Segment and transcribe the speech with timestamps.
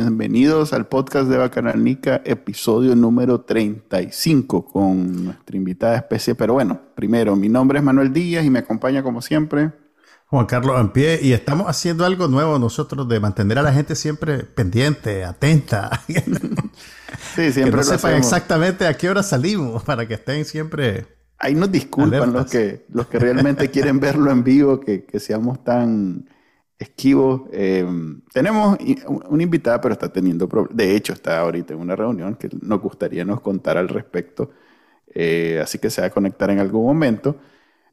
[0.00, 6.36] Bienvenidos al podcast de Bacananica, episodio número 35 con nuestra invitada especial.
[6.36, 9.72] Pero bueno, primero, mi nombre es Manuel Díaz y me acompaña como siempre.
[10.26, 13.96] Juan Carlos en pie y estamos haciendo algo nuevo nosotros de mantener a la gente
[13.96, 15.90] siempre pendiente, atenta.
[16.06, 21.08] sí, siempre que no sepan exactamente a qué hora salimos para que estén siempre.
[21.40, 25.64] Ahí nos disculpan los que, los que realmente quieren verlo en vivo, que, que seamos
[25.64, 26.28] tan
[26.78, 27.48] esquivo.
[27.52, 27.86] Eh,
[28.32, 28.78] tenemos
[29.28, 30.76] una invitada, pero está teniendo problemas.
[30.76, 34.50] De hecho, está ahorita en una reunión que nos gustaría nos contar al respecto.
[35.14, 37.36] Eh, así que se va a conectar en algún momento.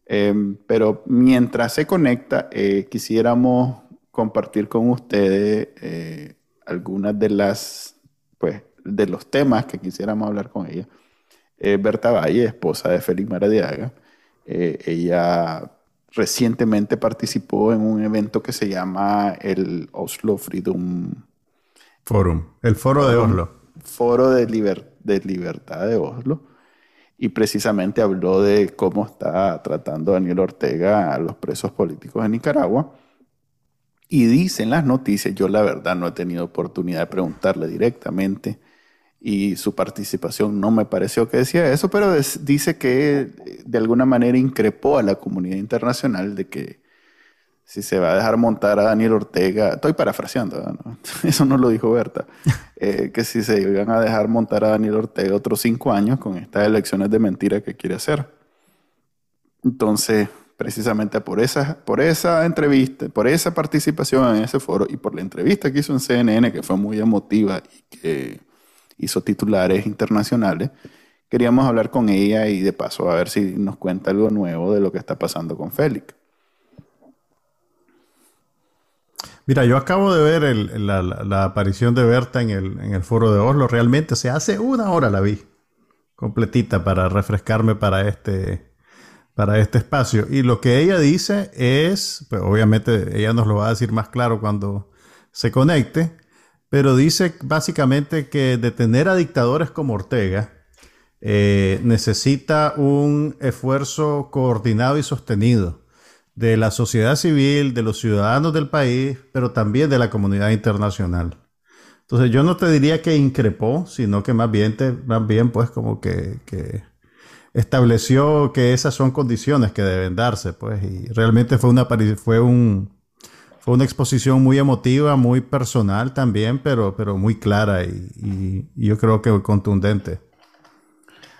[0.05, 0.33] Eh,
[0.67, 2.49] pero mientras se conecta,
[2.89, 7.95] quisiéramos compartir con ustedes algunas de las,
[8.37, 10.87] pues, de los temas que quisiéramos hablar con ella.
[11.57, 13.93] Berta Valle, esposa de Félix Maradiaga.
[14.45, 15.74] ella
[16.15, 21.11] recientemente participó en un evento que se llama el Oslo Freedom
[22.05, 23.49] Forum, el Foro de Oslo.
[23.83, 24.45] Foro de,
[25.03, 26.41] de Libertad de Oslo.
[27.17, 32.93] Y precisamente habló de cómo está tratando Daniel Ortega a los presos políticos en Nicaragua.
[34.07, 38.59] Y dicen las noticias, yo la verdad no he tenido oportunidad de preguntarle directamente,
[39.27, 44.05] y su participación no me pareció que decía eso, pero dice que eh, de alguna
[44.05, 46.79] manera increpó a la comunidad internacional de que
[47.63, 50.77] si se va a dejar montar a Daniel Ortega, estoy parafraseando,
[51.23, 52.27] eso no lo dijo Berta,
[52.75, 56.37] eh, que si se iban a dejar montar a Daniel Ortega otros cinco años con
[56.37, 58.31] estas elecciones de mentira que quiere hacer.
[59.63, 65.15] Entonces, precisamente por esa, por esa entrevista, por esa participación en ese foro y por
[65.15, 68.44] la entrevista que hizo en CNN, que fue muy emotiva y que
[68.97, 70.71] hizo titulares internacionales.
[71.29, 74.79] Queríamos hablar con ella y de paso a ver si nos cuenta algo nuevo de
[74.79, 76.15] lo que está pasando con Félix.
[79.47, 83.67] Mira, yo acabo de ver la, aparición de Berta en el, foro de Oslo.
[83.67, 85.43] Realmente, se hace una hora la vi
[86.15, 88.71] completita para refrescarme para este,
[89.35, 90.25] para este espacio.
[90.29, 94.09] Y lo que ella dice es, pues obviamente ella nos lo va a decir más
[94.09, 94.89] claro cuando
[95.31, 96.17] se conecte,
[96.69, 100.53] pero dice básicamente que detener a dictadores como Ortega
[101.21, 105.85] eh, necesita un esfuerzo coordinado y sostenido
[106.35, 111.37] de la sociedad civil, de los ciudadanos del país, pero también de la comunidad internacional.
[112.01, 115.71] Entonces yo no te diría que increpó, sino que más bien, te, más bien pues
[115.71, 116.83] como que, que
[117.53, 121.87] estableció que esas son condiciones que deben darse, pues, y realmente fue una
[122.17, 122.94] fue un,
[123.65, 129.23] fue una exposición muy emotiva, muy personal también, pero, pero muy clara y, yo creo
[129.23, 130.19] que contundente.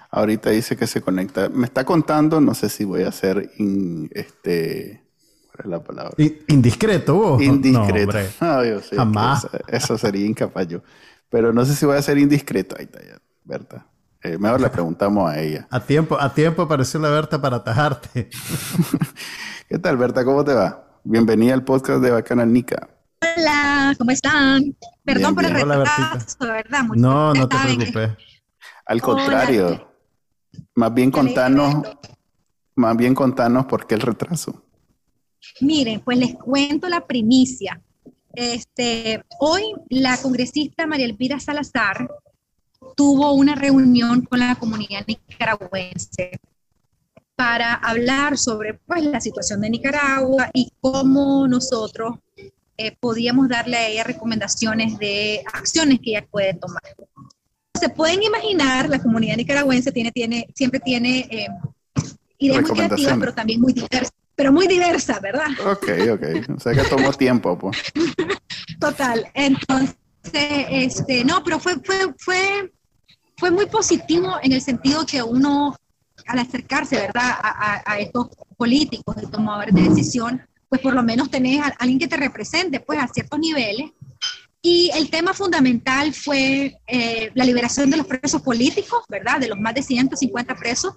[0.09, 1.50] Ahorita dice que se conecta.
[1.50, 3.52] Me está contando, no sé si voy a ser
[4.09, 5.03] este.
[5.52, 6.16] ¿Cuál es la palabra?
[6.47, 7.38] indiscreto.
[7.40, 8.18] Indiscreto.
[8.96, 9.47] Jamás.
[9.68, 10.81] Eso, sería incapaz yo.
[11.30, 12.75] Pero no sé si voy a ser indiscreto.
[12.80, 13.85] Ahí está ya, Berta.
[14.24, 15.68] Eh, mejor le preguntamos a ella.
[15.69, 18.31] A tiempo, a tiempo apareció la Berta para atajarte.
[19.69, 20.25] ¿Qué tal, Berta?
[20.25, 20.84] ¿Cómo te va?
[21.08, 22.90] Bienvenida al podcast de Bacana Nica.
[23.22, 24.76] Hola, ¿cómo están?
[25.04, 26.82] Perdón por el retraso, ¿verdad?
[26.96, 28.10] no, no te preocupes.
[28.88, 29.88] Al contrario,
[30.74, 31.84] más bien contanos,
[32.74, 34.64] más bien contanos por qué el retraso.
[35.62, 37.80] Miren, pues les cuento la primicia.
[38.34, 42.10] Este, hoy la congresista María Elvira Salazar
[42.96, 46.40] tuvo una reunión con la comunidad nicaragüense
[47.35, 52.16] para hablar sobre pues, la situación de Nicaragua y cómo nosotros
[52.78, 56.82] eh, podíamos darle a ella recomendaciones de acciones que ella puede tomar.
[57.79, 61.47] Se pueden imaginar, la comunidad nicaragüense tiene, tiene, siempre tiene eh,
[62.37, 65.47] ideas muy creativas, pero también muy diversas, pero muy diversa, ¿verdad?
[65.66, 66.55] Ok, ok.
[66.55, 67.78] O sea que tomó tiempo, pues.
[68.79, 69.29] Total.
[69.34, 69.96] Entonces,
[70.34, 72.73] este, no, pero fue, fue, fue,
[73.38, 75.76] fue muy positivo en el sentido que uno
[76.26, 81.62] al acercarse, ¿verdad?, a, estos políticos y tomadores de decisión, pues por lo menos tenés
[81.62, 83.92] a alguien que te represente, pues a ciertos niveles.
[84.62, 89.60] Y el tema fundamental fue eh, la liberación de los presos políticos, ¿verdad?, de los
[89.60, 90.96] más de 150 presos,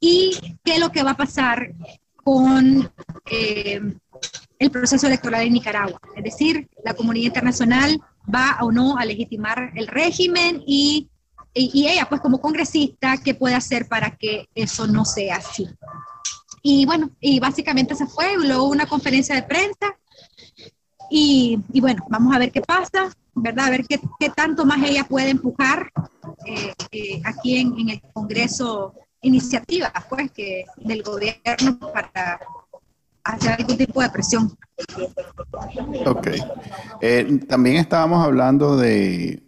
[0.00, 1.72] y qué es lo que va a pasar
[2.16, 2.90] con
[3.30, 3.80] eh,
[4.58, 6.00] el proceso electoral en Nicaragua.
[6.16, 8.00] Es decir, la comunidad internacional
[8.32, 11.08] va o no a legitimar el régimen y,
[11.54, 15.66] y, ella, pues como congresista, ¿qué puede hacer para que eso no sea así?
[16.62, 19.96] Y bueno, y básicamente se fue, luego una conferencia de prensa
[21.10, 23.66] y, y bueno, vamos a ver qué pasa, ¿verdad?
[23.66, 25.90] A ver qué, qué tanto más ella puede empujar
[26.46, 32.38] eh, eh, aquí en, en, el Congreso iniciativas pues, que, del gobierno para
[33.24, 34.56] hacer algún tipo de presión.
[36.06, 36.28] Ok.
[37.00, 39.42] Eh, también estábamos hablando de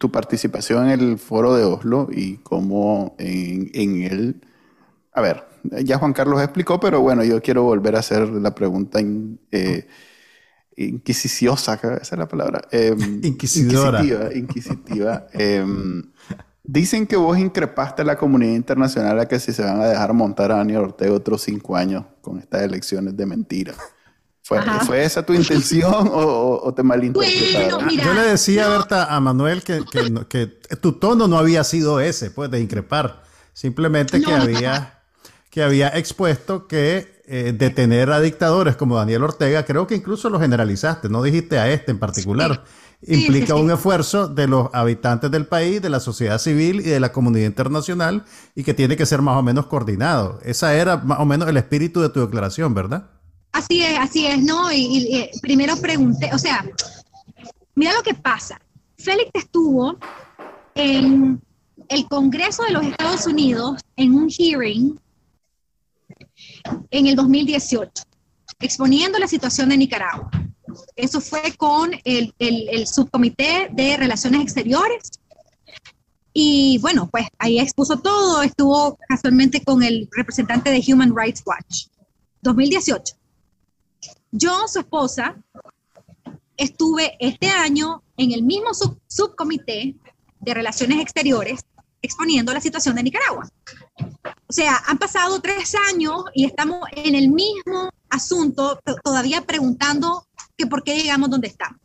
[0.00, 4.40] tu participación en el foro de Oslo y cómo en, en él,
[5.12, 5.44] a ver,
[5.84, 8.98] ya Juan Carlos explicó, pero bueno, yo quiero volver a hacer la pregunta
[9.50, 9.86] eh,
[10.74, 12.62] inquisiciosa, esa es la palabra.
[12.70, 14.00] Em, Inquisidora.
[14.00, 14.34] Inquisitiva.
[14.34, 16.02] inquisitiva em,
[16.62, 20.14] Dicen que vos increpaste a la comunidad internacional a que si se van a dejar
[20.14, 23.74] montar a Daniel Ortega otros cinco años con estas elecciones de mentira.
[24.42, 27.88] ¿Fue, ¿fue esa tu intención o, te malinterpretaron?
[27.90, 29.82] Yo le decía Berta, a Manuel que,
[30.28, 30.46] que,
[30.80, 33.22] tu tono no había sido ese, pues, de increpar.
[33.52, 35.00] Simplemente que, había,
[35.50, 40.40] que había expuesto que eh, detener a dictadores como Daniel Ortega, creo que incluso lo
[40.40, 42.64] generalizaste, no dijiste a este en particular
[43.06, 47.12] implica un esfuerzo de los habitantes del país, de la sociedad civil y de la
[47.12, 50.38] comunidad internacional y que tiene que ser más o menos coordinado.
[50.44, 53.10] Esa era más o menos el espíritu de tu declaración, ¿verdad?
[53.52, 54.72] Así es, así es, ¿no?
[54.72, 56.64] Y, primero pregunté, o sea,
[57.74, 58.60] mira lo que pasa.
[58.96, 59.96] Félix estuvo
[60.74, 61.40] en
[61.88, 65.00] el Congreso de los Estados Unidos en un hearing
[66.90, 68.04] en el 2018,
[68.60, 70.30] exponiendo la situación de Nicaragua.
[70.94, 75.10] Eso fue con el, subcomité de Relaciones Exteriores.
[76.32, 81.86] Y bueno, pues ahí expuso todo, estuvo casualmente con el representante de Human Rights Watch.
[82.42, 83.19] 2018.
[84.32, 85.36] Yo, su esposa,
[86.56, 88.70] estuve este año en el mismo
[89.08, 89.96] subcomité
[90.40, 91.64] de Relaciones Exteriores
[92.02, 93.48] exponiendo la situación de Nicaragua.
[94.46, 100.66] O sea, han pasado tres años y estamos en el mismo asunto, todavía preguntando que
[100.66, 101.80] por qué llegamos donde estamos.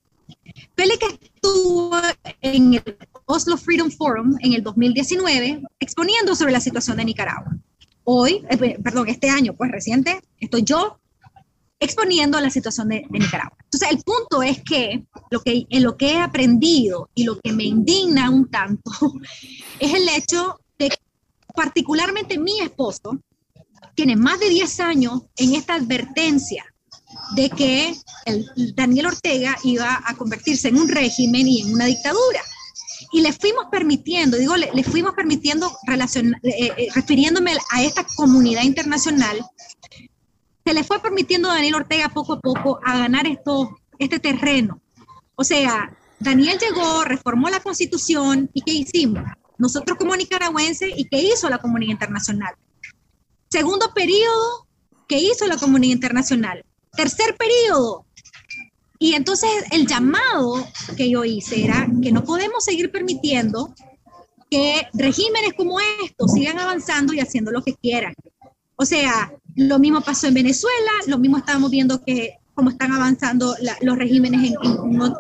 [0.76, 1.92] Félix estuvo
[2.42, 7.58] en el Oslo Freedom Forum en el 2019 exponiendo sobre la situación de Nicaragua.
[8.04, 11.00] Hoy, eh, perdón, este año, pues reciente, estoy yo
[11.86, 13.58] exponiendo la situación de, Nicaragua.
[13.64, 17.64] Entonces, el punto es que, lo que lo que he aprendido y lo que me
[17.64, 18.92] indigna un tanto
[19.80, 20.98] es el hecho de que
[21.56, 23.18] particularmente mi esposo
[23.96, 26.66] tiene más de 10 años en esta advertencia
[27.36, 27.96] de que
[28.26, 28.46] el,
[28.76, 32.42] Daniel Ortega iba a convertirse en un régimen y en una dictadura.
[33.12, 38.64] Y le fuimos permitiendo, digo, le, fuimos permitiendo, relacion, eh, eh, refiriéndome a esta comunidad
[38.64, 39.38] internacional,
[40.66, 44.82] se le fue permitiendo a Daniel Ortega poco a poco a ganar esto, este terreno.
[45.36, 49.24] O sea, Daniel llegó, reformó la constitución y ¿qué hicimos?
[49.60, 52.56] Nosotros como nicaragüenses y ¿qué hizo la comunidad internacional?
[53.50, 54.68] Segundo periodo,
[55.08, 56.66] ¿qué hizo la comunidad internacional?
[56.92, 58.06] Tercer periodo.
[58.98, 60.68] Y entonces el llamado
[60.98, 63.74] que yo hice era que no podemos seguir permitiendo
[64.50, 68.14] que regímenes como estos sigan avanzando y haciendo lo que quieran.
[68.78, 73.54] O sea, lo mismo pasó en Venezuela, lo mismo estamos viendo que cómo están avanzando
[73.82, 74.56] los regímenes en,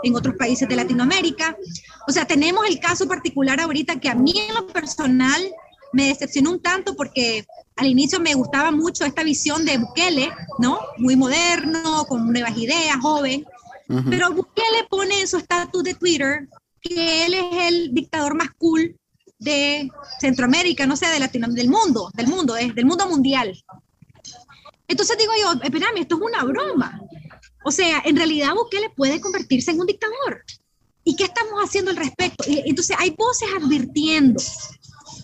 [0.03, 1.55] en, otros países de Latinoamérica.
[2.07, 5.41] O sea, tenemos el caso particular ahorita que a mí en lo personal
[5.91, 10.79] me decepcionó un tanto porque al inicio me gustaba mucho esta visión de Bukele, ¿no?
[10.97, 13.45] Muy moderno, con nuevas ideas, joven.
[14.09, 16.47] Pero Bukele pone en su estatus de Twitter
[16.81, 18.97] que él es el dictador más cool
[19.39, 19.89] de
[20.19, 23.53] Centroamérica, no sé, de Latinoamérica, del mundo, del mundo, del mundo mundial.
[24.87, 27.01] Entonces digo yo, espérame, esto es una broma.
[27.63, 30.43] O sea, en realidad Bukele puede convertirse en un dictador.
[31.03, 32.43] ¿Y qué estamos haciendo al respecto?
[32.47, 34.41] Y, entonces hay voces advirtiendo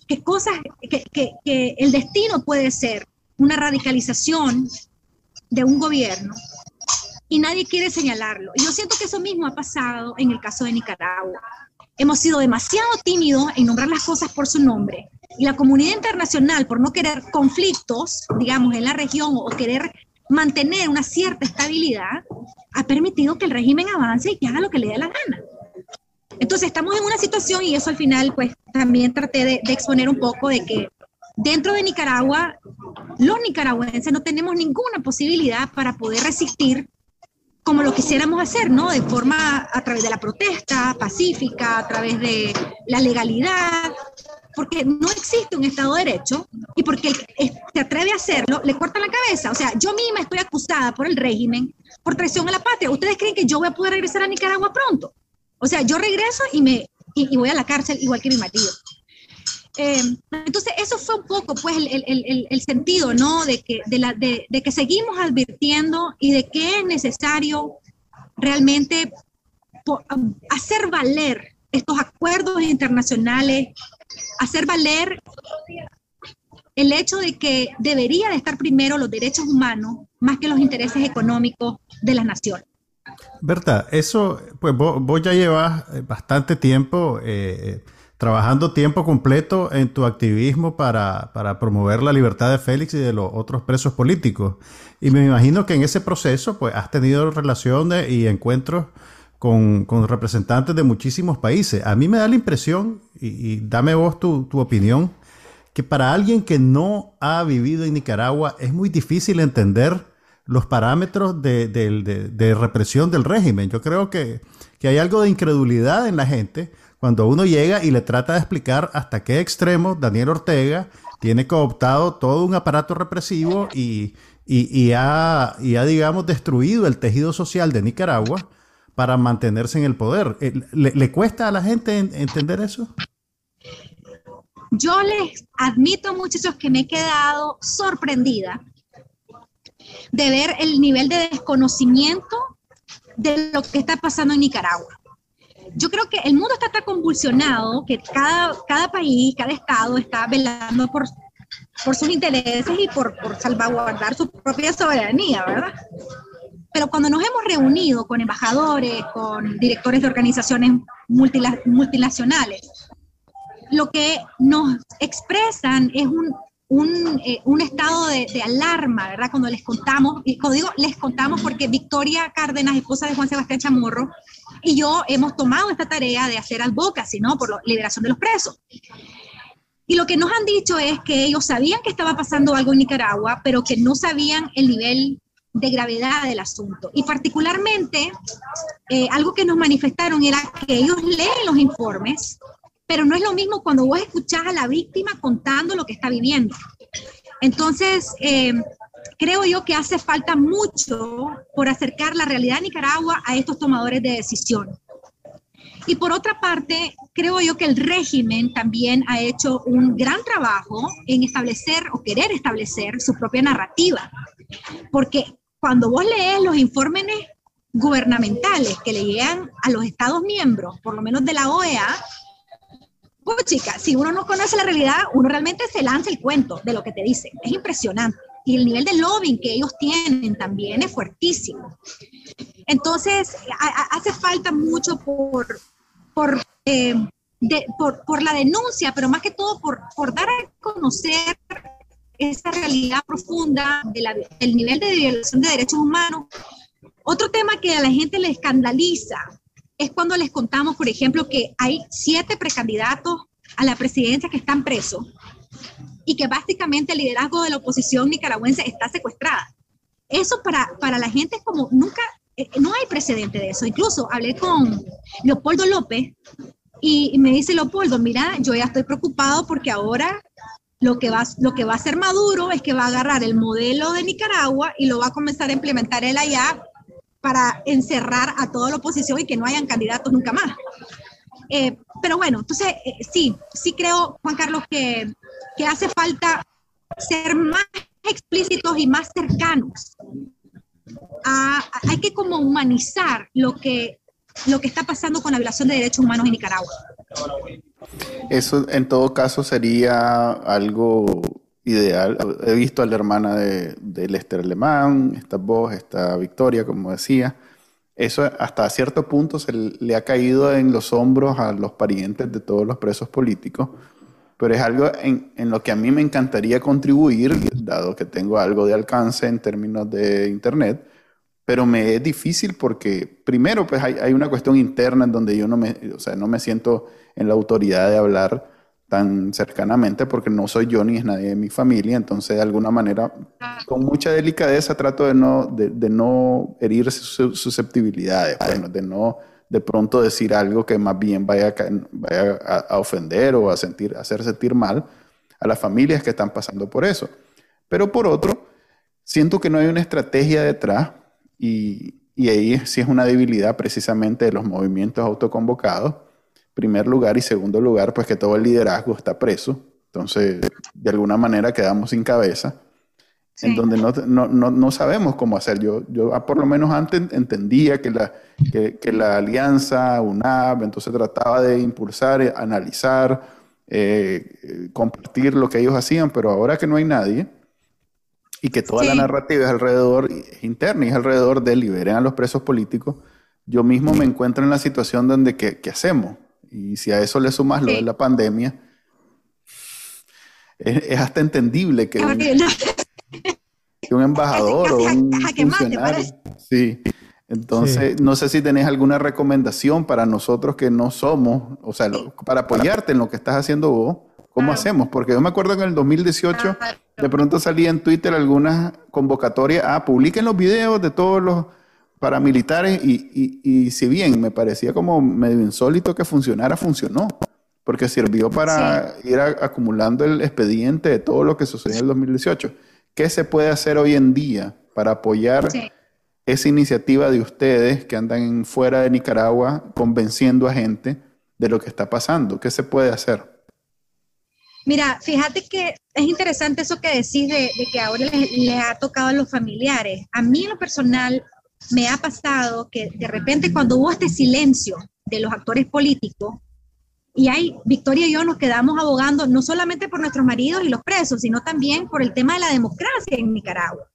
[0.07, 4.69] que cosas, que, que el destino puede ser una radicalización
[5.49, 6.33] de un gobierno
[7.29, 8.51] y nadie quiere señalarlo.
[8.55, 11.41] Y yo siento que eso mismo ha pasado en el caso de Nicaragua.
[11.97, 16.67] Hemos sido demasiado tímidos en nombrar las cosas por su nombre y la comunidad internacional,
[16.67, 19.91] por no querer conflictos, digamos, en la región o querer
[20.29, 22.23] mantener una cierta estabilidad,
[22.73, 25.41] ha permitido que el régimen avance y que haga lo que le dé la gana.
[26.39, 30.17] Entonces estamos en una situación y eso al final pues también traté de, exponer un
[30.17, 30.87] poco de que
[31.35, 32.57] dentro de Nicaragua
[33.19, 36.87] los nicaragüenses no tenemos ninguna posibilidad para poder resistir
[37.63, 38.89] como lo quisiéramos hacer, ¿no?
[38.89, 42.53] De forma a través de la protesta pacífica, a través de
[42.87, 43.93] la legalidad,
[44.55, 47.13] porque no existe un Estado de Derecho y porque
[47.73, 49.51] se atreve a hacerlo, le cortan la cabeza.
[49.51, 52.89] O sea, yo misma estoy acusada por el régimen por traición a la patria.
[52.89, 55.13] ¿Ustedes creen que yo voy a poder regresar a Nicaragua pronto?
[55.59, 58.71] O sea, yo regreso y, me, y, voy a la cárcel igual que mi marido.
[59.77, 60.01] Eh,
[60.31, 63.45] entonces, eso fue un poco, pues, el, el, el sentido, ¿no?
[63.45, 67.77] De que, de, la, de, de que seguimos advirtiendo y de que es necesario
[68.37, 69.11] realmente
[70.49, 73.69] hacer valer estos acuerdos internacionales,
[74.39, 75.21] hacer valer
[76.75, 81.03] el hecho de que debería de estar primero los derechos humanos más que los intereses
[81.03, 82.65] económicos de las naciones.
[83.41, 87.83] Berta, eso, pues vos, ya llevas eh, bastante tiempo eh,
[88.21, 93.13] trabajando tiempo completo en tu activismo para, para, promover la libertad de Félix y de
[93.13, 94.57] los otros presos políticos.
[94.99, 98.85] Y me imagino que en ese proceso, pues has tenido relaciones y encuentros
[99.39, 101.83] con, con representantes de muchísimos países.
[101.83, 105.09] A mí me da la impresión, y, dame vos tu, tu opinión,
[105.73, 110.05] que para alguien que no ha vivido en Nicaragua es muy difícil entender
[110.45, 113.71] los parámetros de, de, represión del régimen.
[113.71, 114.41] Yo creo que,
[114.77, 118.39] que, hay algo de incredulidad en la gente cuando uno llega y le trata de
[118.39, 120.87] explicar hasta qué extremo Daniel Ortega
[121.19, 124.13] tiene cooptado todo un aparato represivo y,
[124.45, 128.47] y, ha, y ha, digamos, destruido el tejido social de Nicaragua
[128.93, 130.37] para mantenerse en el poder.
[130.41, 132.87] Eh, ¿Le, le cuesta a la gente entender eso?
[134.69, 138.61] Yo les admito, muchachos, que me he quedado sorprendida
[140.11, 142.37] de ver el nivel de desconocimiento
[143.17, 145.00] de lo que está pasando en Nicaragua.
[145.75, 150.27] Yo creo que el mundo está tan convulsionado que cada, cada país, cada estado está
[150.27, 151.03] velando por,
[151.85, 155.73] por sus intereses y por, por salvaguardar su propia soberanía, ¿verdad?
[156.73, 160.71] Pero cuando nos hemos reunido con embajadores, con directores de organizaciones
[161.07, 162.61] multinacionales,
[163.71, 166.33] lo que nos expresan es un,
[166.67, 169.31] un, eh, un estado de, de, alarma, ¿verdad?
[169.31, 173.59] Cuando les contamos, y cuando digo les contamos porque Victoria Cárdenas, esposa de Juan Sebastián
[173.59, 174.09] Chamorro,
[174.63, 177.37] y yo hemos tomado esta tarea de hacer advocacy, ¿no?
[177.37, 178.59] Por la liberación de los presos.
[179.87, 182.79] Y lo que nos han dicho es que ellos sabían que estaba pasando algo en
[182.79, 185.19] Nicaragua, pero que no sabían el nivel
[185.53, 186.91] de gravedad del asunto.
[186.93, 188.11] Y particularmente,
[188.89, 192.39] eh, algo que nos manifestaron era que ellos leen los informes,
[192.85, 196.09] pero no es lo mismo cuando vos escuchás a la víctima contando lo que está
[196.09, 196.55] viviendo.
[197.41, 198.53] Entonces, eh,
[199.17, 204.01] creo yo que hace falta mucho por acercar la realidad de Nicaragua a estos tomadores
[204.01, 204.69] de decisión.
[205.87, 210.89] Y por otra parte, creo yo que el régimen también ha hecho un gran trabajo
[211.07, 214.11] en establecer o querer establecer su propia narrativa.
[214.91, 215.25] Porque
[215.59, 217.05] cuando vos lees los informes
[217.73, 221.87] gubernamentales que le llegan a los Estados miembros, por lo menos de la OEA,
[223.23, 226.73] pues chica, si uno no conoce la realidad, uno realmente se lanza el cuento de
[226.73, 227.31] lo que te dicen.
[227.43, 228.17] Es impresionante.
[228.45, 231.77] Y el nivel de lobbying que ellos tienen también es fuertísimo.
[232.65, 233.35] Entonces,
[233.91, 235.47] hace falta mucho por,
[236.65, 236.95] eh,
[237.77, 241.37] por, por, la denuncia, pero más que todo por, por dar a conocer
[242.17, 246.25] esa realidad profunda del nivel de violación de derechos humanos.
[247.03, 249.17] Otro tema que a la gente le escandaliza
[249.77, 253.23] es cuando les contamos, por ejemplo, que hay siete precandidatos
[253.57, 255.07] a la presidencia que están presos
[256.05, 259.47] y que básicamente el liderazgo de la oposición nicaragüense está secuestrada.
[260.09, 262.01] Eso para, para la gente es como nunca,
[262.35, 263.65] eh, no hay precedente de eso.
[263.65, 264.83] Incluso hablé con
[265.23, 266.13] Leopoldo López
[266.81, 270.21] y, me dice Leopoldo, mira, yo ya estoy preocupado porque ahora
[270.79, 273.35] lo que, va, lo que va a hacer Maduro es que va a agarrar el
[273.35, 276.63] modelo de Nicaragua y lo va a comenzar a implementar él allá
[277.21, 280.55] para encerrar a toda la oposición y que no hayan candidatos nunca más.
[281.49, 285.13] Eh, pero bueno, entonces eh, sí, sí creo, Juan Carlos, que,
[285.57, 286.43] que hace falta
[286.97, 287.65] ser más
[288.03, 289.95] explícitos y más cercanos.
[291.23, 293.99] hay que como humanizar lo que,
[294.47, 296.71] lo que está pasando con la violación de derechos humanos en Nicaragua.
[298.29, 301.21] Eso en todo caso sería algo
[301.63, 302.17] ideal.
[302.45, 307.35] He visto a la hermana de, de Lester Alemán, esta voz, esta Victoria, como decía.
[307.95, 312.39] Eso hasta cierto punto se le ha caído en los hombros a los parientes de
[312.39, 313.69] todos los presos políticos,
[314.41, 317.31] pero es algo en, en lo que a mí me encantaría contribuir,
[317.63, 320.83] dado que tengo algo de alcance en términos de Internet,
[321.45, 325.47] pero me es difícil porque primero pues hay, hay, una cuestión interna en donde yo
[325.47, 328.49] no me, o sea, no me siento en la autoridad de hablar
[328.89, 332.71] tan cercanamente porque no soy yo ni es nadie de mi familia, entonces de alguna
[332.71, 333.13] manera
[333.67, 338.39] con mucha delicadeza trato de no, de, de no herir susceptibilidades,
[338.73, 339.19] de no
[339.51, 341.53] de pronto decir algo que más bien vaya, a,
[341.91, 342.39] vaya
[342.69, 344.85] a, ofender o a sentir, a hacer sentir mal
[345.41, 347.09] a las familias que están pasando por eso.
[347.67, 348.47] Pero por otro,
[349.03, 350.91] siento que no hay una estrategia detrás
[351.37, 355.95] y, y ahí sí es una debilidad precisamente de los movimientos autoconvocados,
[356.53, 360.39] primer lugar, y segundo lugar, pues que todo el liderazgo está preso, entonces
[360.73, 362.55] de alguna manera quedamos sin cabeza
[363.41, 363.91] en donde no,
[364.27, 365.59] no, no, sabemos cómo hacer.
[365.59, 368.13] Yo, yo ah, por lo menos antes entendía que la,
[368.51, 373.21] que, que la alianza UNAP, entonces trataba de impulsar, eh, analizar,
[373.67, 377.27] eh, compartir lo que ellos hacían, pero ahora que no hay nadie
[378.41, 382.01] y que toda la narrativa es alrededor, es interna y es alrededor de liberen a
[382.01, 382.95] los presos políticos,
[383.45, 386.17] yo mismo me encuentro en la situación donde, ¿qué, qué hacemos?
[386.49, 388.59] Y si a eso le sumas lo de la pandemia,
[390.59, 391.99] es, hasta entendible que
[393.91, 395.11] un embajador o un
[395.51, 396.05] funcionario.
[396.37, 396.81] Sí.
[397.27, 401.89] Entonces, no sé si tenés alguna recomendación para nosotros que no somos, o sea,
[402.25, 403.97] para apoyarte en lo que estás haciendo vos.
[404.33, 404.87] ¿Cómo hacemos?
[404.89, 406.57] Porque yo me acuerdo que en el 2018
[406.97, 411.45] de pronto salía en Twitter algunas convocatorias, ah, publiquen los videos de todos los
[411.99, 417.07] paramilitares y, y, si bien me parecía como medio insólito que funcionara, funcionó,
[417.63, 422.51] porque sirvió para ir acumulando el expediente de todo lo que sucedió en el 2018.
[422.93, 425.47] ¿Qué se puede hacer hoy en día para apoyar
[426.25, 431.01] esa iniciativa de ustedes que andan fuera de Nicaragua convenciendo a gente
[431.37, 432.39] de lo que está pasando?
[432.39, 433.31] ¿Qué se puede hacer?
[434.65, 439.13] Mira, fíjate que es interesante eso que decís de, que ahora les, ha tocado a
[439.13, 440.05] los familiares.
[440.11, 441.23] A mí en lo personal
[441.71, 446.35] me ha pasado que de repente cuando hubo este silencio de los actores políticos,
[447.13, 450.81] y hay, Victoria y yo nos quedamos abogando no solamente por nuestros maridos y los
[450.81, 453.85] presos, sino también por el tema de la democracia en Nicaragua.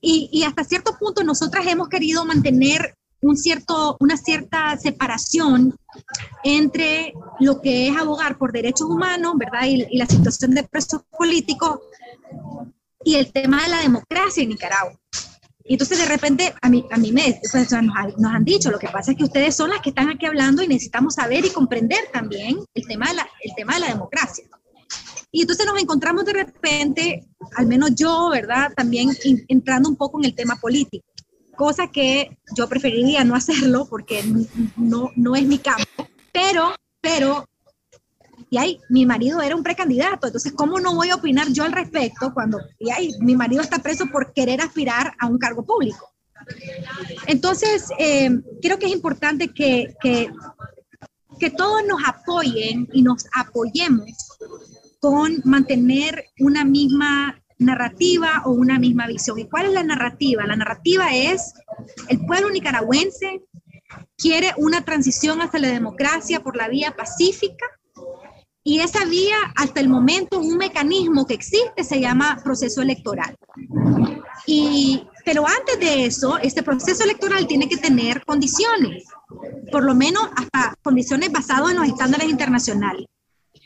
[0.00, 5.76] Y, y hasta cierto punto nosotras hemos querido mantener un cierto, una cierta separación
[6.42, 9.66] entre lo que es abogar por derechos humanos, ¿verdad?
[9.66, 11.78] Y, y la situación de presos políticos
[13.04, 14.98] y el tema de la democracia en Nicaragua.
[15.64, 18.88] Y entonces de repente a mí, a mí me, pues, nos, han dicho, lo que
[18.88, 22.00] pasa es que ustedes son las que están aquí hablando y necesitamos saber y comprender
[22.12, 24.44] también el tema de la, el tema de la democracia.
[25.30, 28.72] Y entonces nos encontramos de repente, al menos yo, ¿verdad?
[28.76, 29.10] También
[29.48, 31.06] entrando un poco en el tema político,
[31.56, 34.22] cosa que yo preferiría no hacerlo porque
[34.76, 37.46] no, no es mi campo, pero, pero
[38.52, 41.72] y ahí mi marido era un precandidato, entonces ¿cómo no voy a opinar yo al
[41.72, 46.12] respecto cuando y ahí mi marido está preso por querer aspirar a un cargo público?
[47.26, 48.28] Entonces, eh,
[48.60, 50.30] creo que es importante que, que,
[51.38, 54.12] que todos nos apoyen y nos apoyemos
[55.00, 59.38] con mantener una misma narrativa o una misma visión.
[59.38, 60.44] ¿Y cuál es la narrativa?
[60.44, 61.54] La narrativa es
[62.08, 63.40] el pueblo nicaragüense
[64.18, 67.64] quiere una transición hacia la democracia por la vía pacífica
[68.64, 73.34] y esa vía, hasta el momento, un mecanismo que existe se llama proceso electoral.
[74.46, 79.04] Y, pero antes de eso, este proceso electoral tiene que tener condiciones,
[79.72, 83.06] por lo menos hasta condiciones basadas en los estándares internacionales.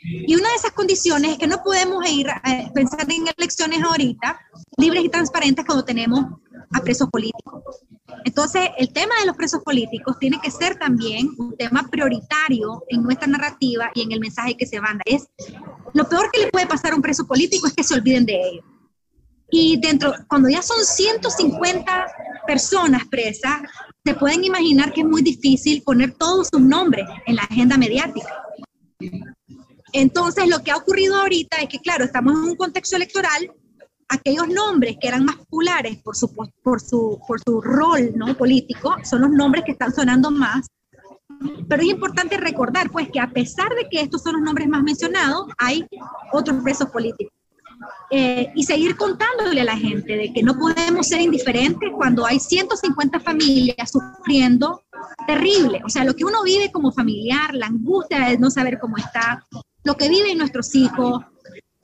[0.01, 3.83] Y una de esas condiciones es que no podemos ir a eh, pensar en elecciones
[3.83, 4.39] ahorita
[4.77, 6.25] libres y transparentes cuando tenemos
[6.71, 7.83] a presos políticos.
[8.37, 13.01] Entonces, el tema de los presos políticos tiene que ser también un tema prioritario en
[13.01, 15.01] nuestra narrativa y en el mensaje que se manda.
[15.07, 15.25] Es
[15.95, 18.39] lo peor que le puede pasar a un preso político es que se olviden de
[18.39, 18.65] ellos.
[19.49, 22.05] Y dentro, cuando ya son 150
[22.45, 23.59] personas presas,
[24.05, 28.43] se pueden imaginar que es muy difícil poner todos sus nombres en la agenda mediática.
[29.93, 33.51] Entonces, lo que ha ocurrido ahorita es que, claro, estamos en un contexto electoral
[34.09, 38.35] aquellos nombres que eran más populares por su, por su, por su rol ¿no?
[38.37, 40.67] político son los nombres que están sonando más.
[41.67, 44.81] Pero es importante recordar, pues, que a pesar de que estos son los nombres más
[44.81, 45.85] mencionados, hay
[46.31, 47.33] otros presos políticos.
[48.09, 52.39] Eh, y seguir contándole a la gente de que no podemos ser indiferentes cuando hay
[52.39, 54.83] 150 familias sufriendo
[55.27, 55.81] terrible.
[55.85, 59.45] O sea, lo que uno vive como familiar, la angustia de no saber cómo está,
[59.83, 61.23] lo que viven nuestros hijos,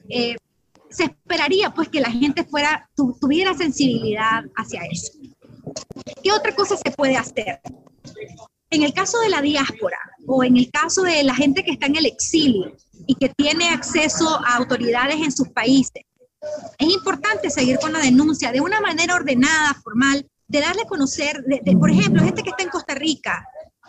[0.10, 0.36] eh,
[0.94, 5.14] se esperaría pues que la gente fuera, tuviera sensibilidad hacia eso.
[6.24, 7.60] ¿Qué otra cosa se puede hacer?
[8.70, 11.88] En el caso de la diáspora o en el caso de la gente que está
[11.88, 12.76] en el exilio
[13.08, 16.04] y que tiene acceso a autoridades en sus países,
[16.78, 21.44] es importante seguir con la denuncia de una manera ordenada, formal, de darle a conocer,
[21.80, 23.46] por ejemplo, gente que está en Costa Rica,